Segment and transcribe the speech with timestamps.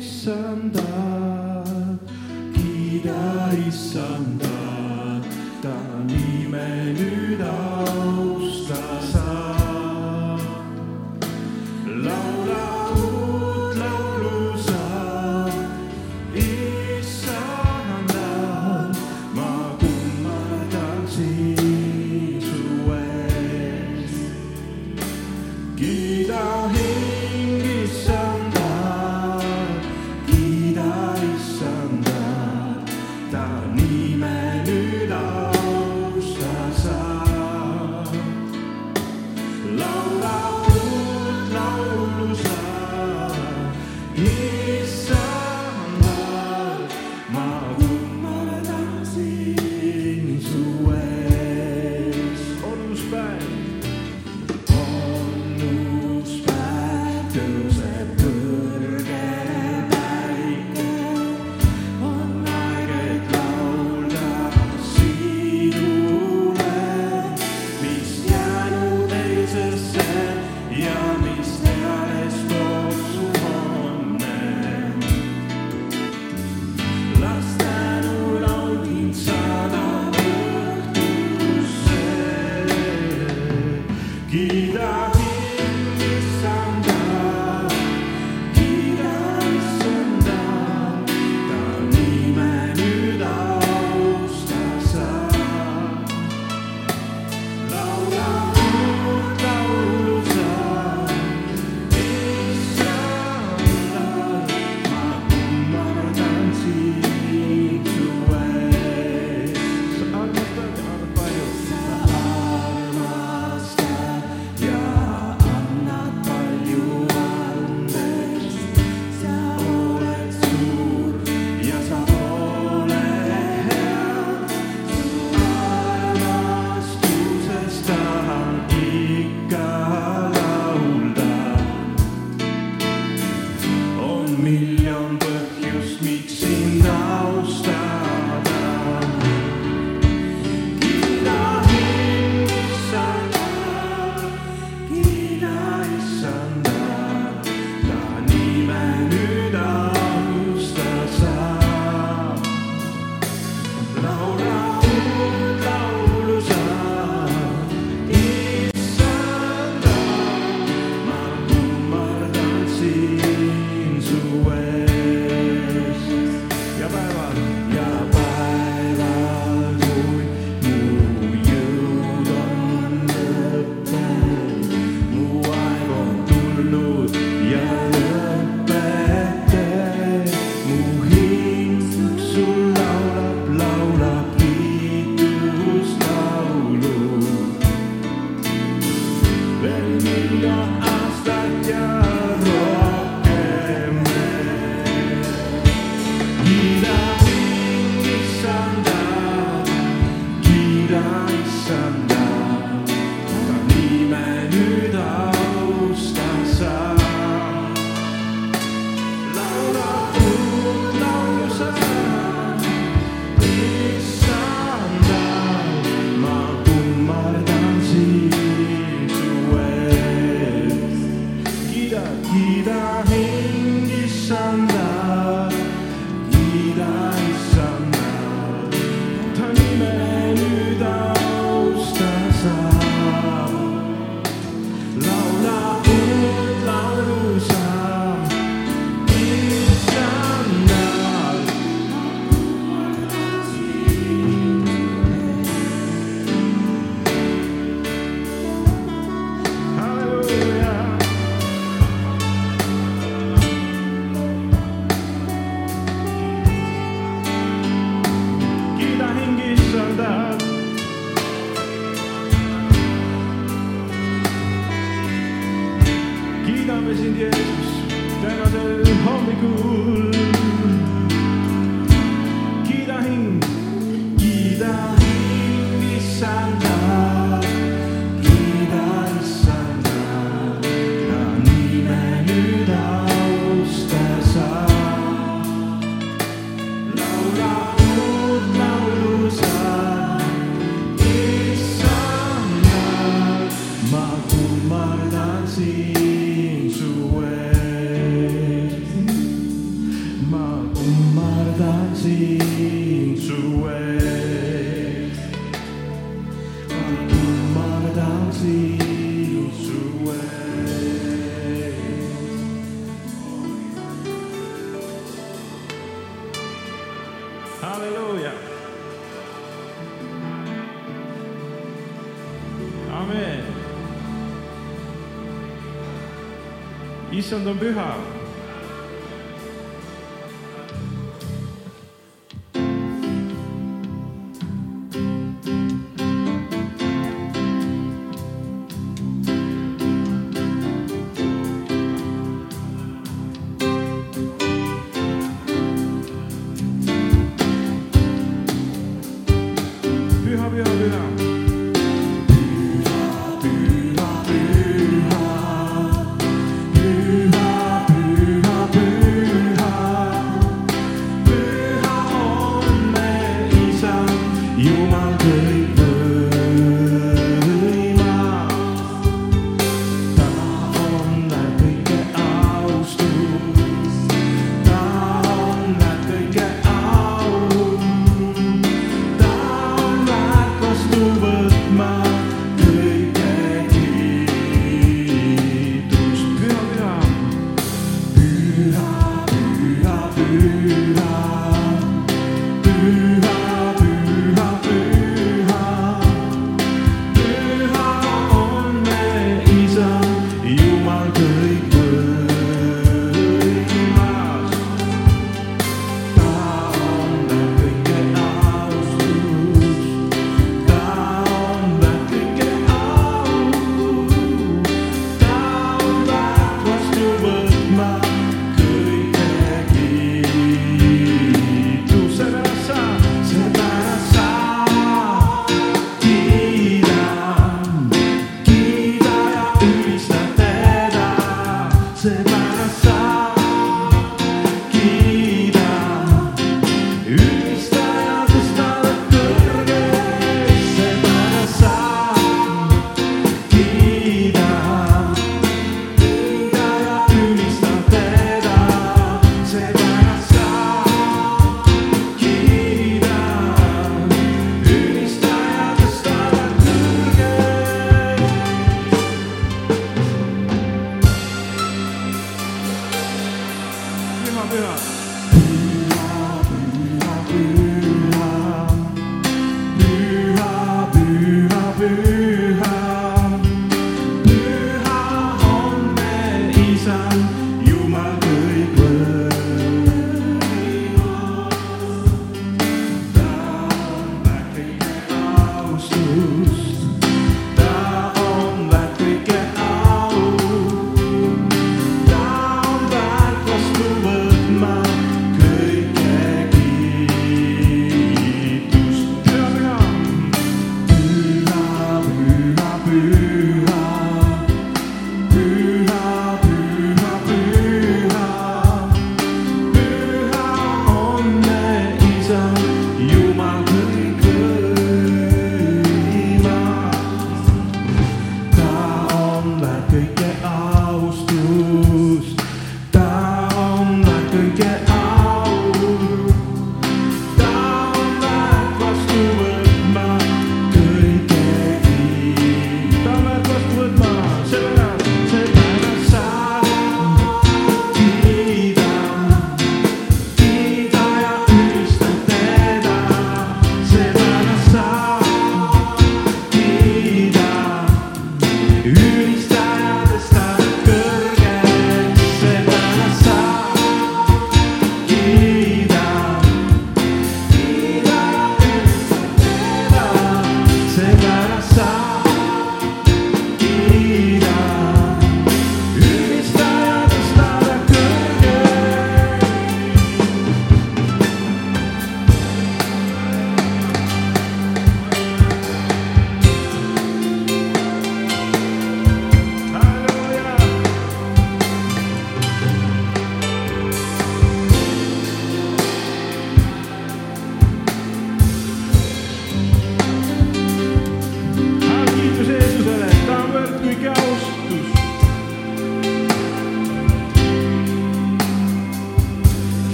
[0.00, 2.00] issandat,
[2.54, 5.24] kiida issandat,
[5.62, 5.76] ta
[6.08, 7.69] nime nüüd austa
[44.20, 44.49] Yeah.
[260.00, 260.38] verdad.
[266.46, 267.68] Kiidame sind, Jeesus,
[268.22, 269.89] tänasel hommikul.
[327.30, 328.09] Issand on püha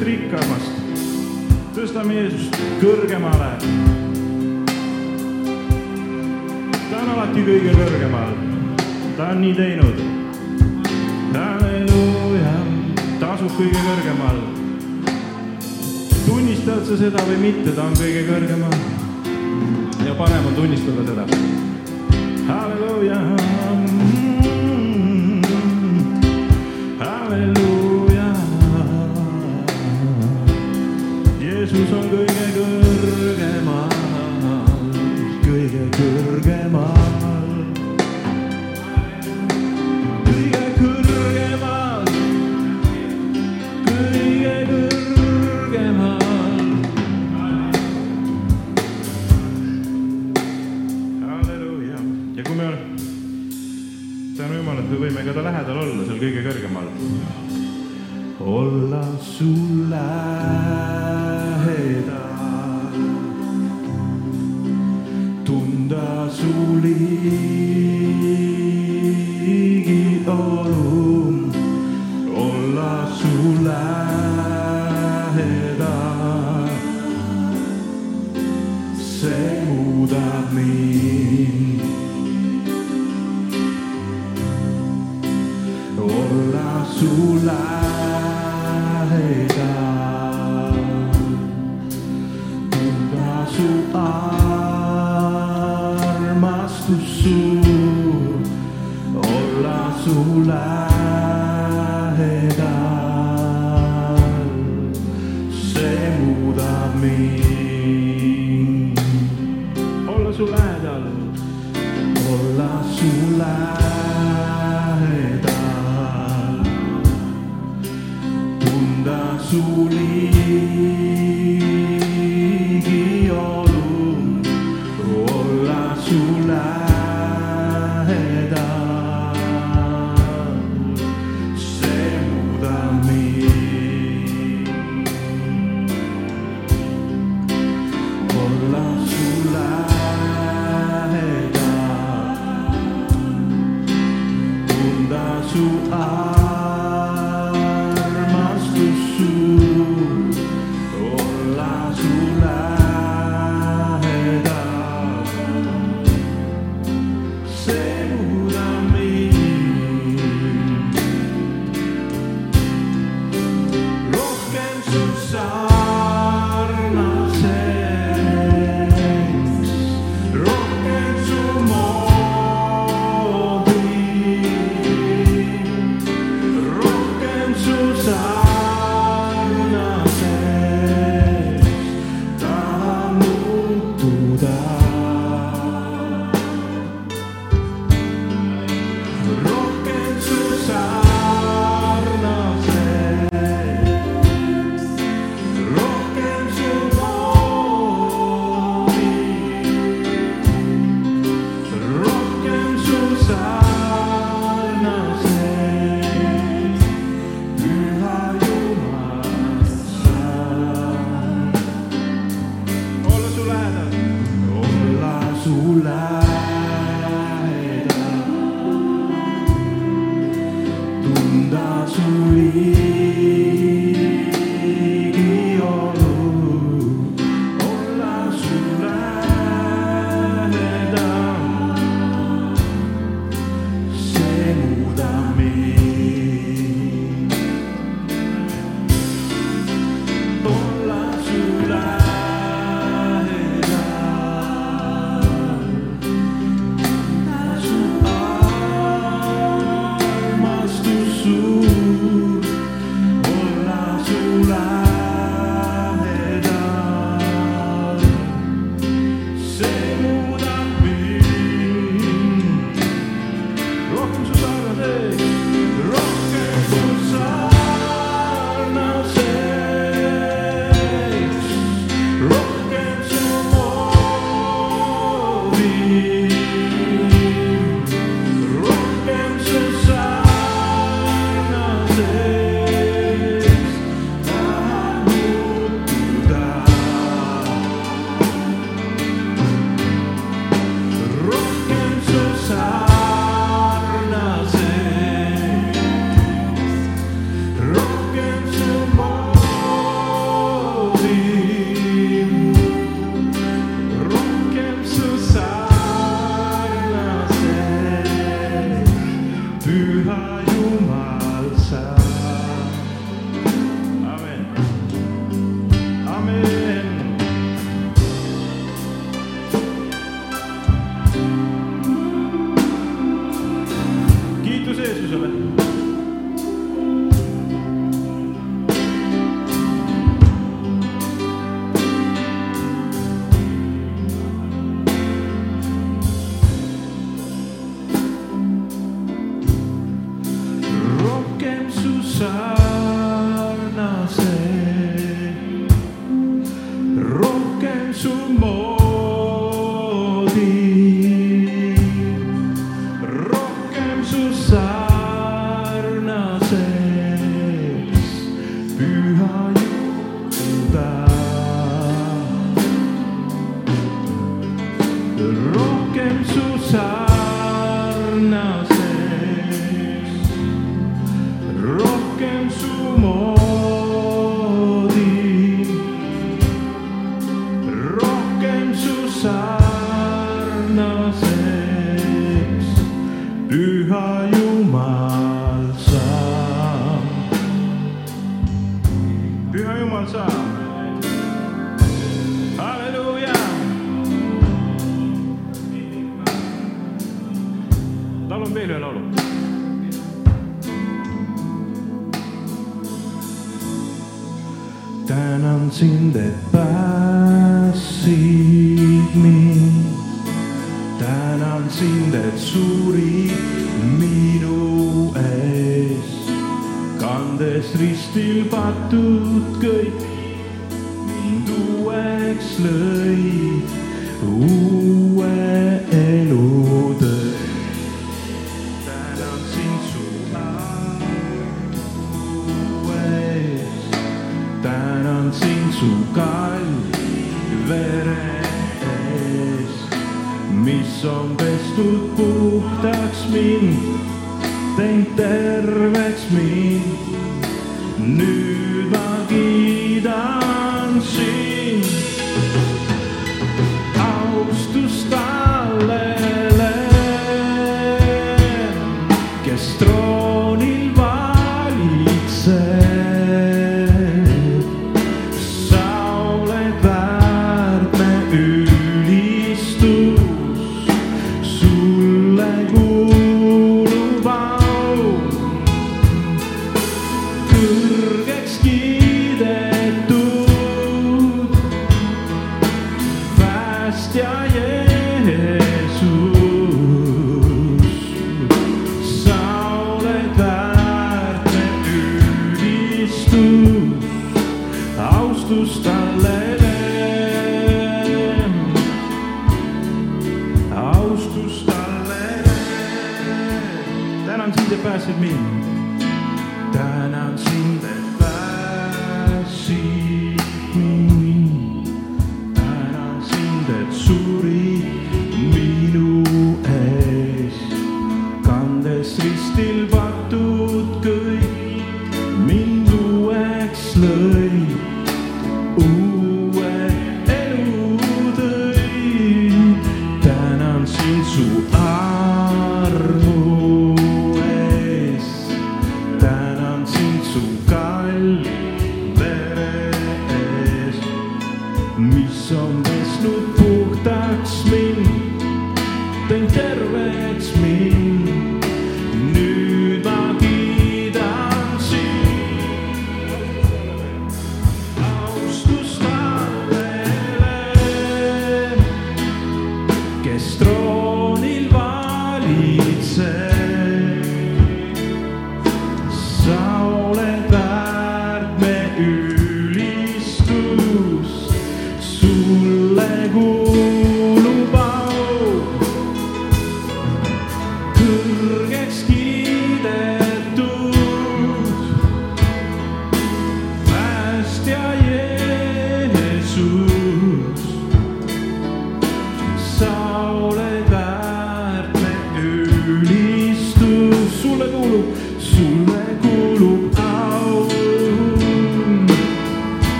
[0.00, 0.70] kõigest rikkamast.
[1.74, 3.58] tõstame Jeesust kõrgemale.
[6.90, 8.32] ta on alati kõige kõrgemal,
[9.16, 10.00] ta on nii teinud.
[11.34, 12.54] halleluuja,
[13.20, 14.40] ta asub kõige kõrgemal
[16.26, 18.74] tunnistad sa seda või mitte, ta on kõige kõrgemal.
[20.06, 21.24] ja parem on tunnistada seda.
[22.48, 23.59] halleluuja.
[31.70, 33.92] Jeesus on kõige kõrgemal,
[35.44, 36.96] kõige kõrgemal.
[40.26, 42.08] kõige kõrgemal
[43.86, 46.24] kõige kõrgemal.
[51.22, 52.00] halleluuja
[52.34, 52.66] ja kui me,
[54.40, 56.90] tänu Jumalale, et me võime ka ta lähedal olla seal kõige kõrgemal.
[86.00, 87.90] Olla su lähedal,
[92.70, 93.70] tunda su
[96.40, 97.59] armastus suur,
[128.30, 128.89] lähedal,
[343.70, 344.36] sarnase,
[346.96, 348.79] rohkem su moodi.
[406.10, 408.14] Ande päästsid
[409.14, 409.84] mind.
[410.98, 413.30] tänan sind, et surid
[413.98, 416.30] minu eest,
[416.98, 420.09] kandes ristil patud kõik
[441.00, 443.76] kes on pestud puhtaks mind,
[444.76, 446.84] teinud terveks mind.
[447.98, 448.49] nüüd
[513.70, 515.09] et suri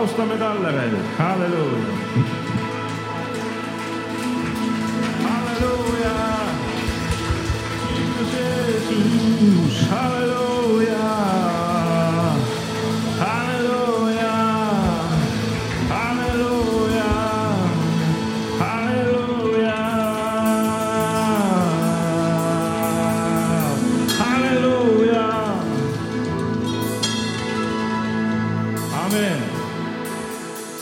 [0.00, 2.39] laulame talle veel, halleluuja.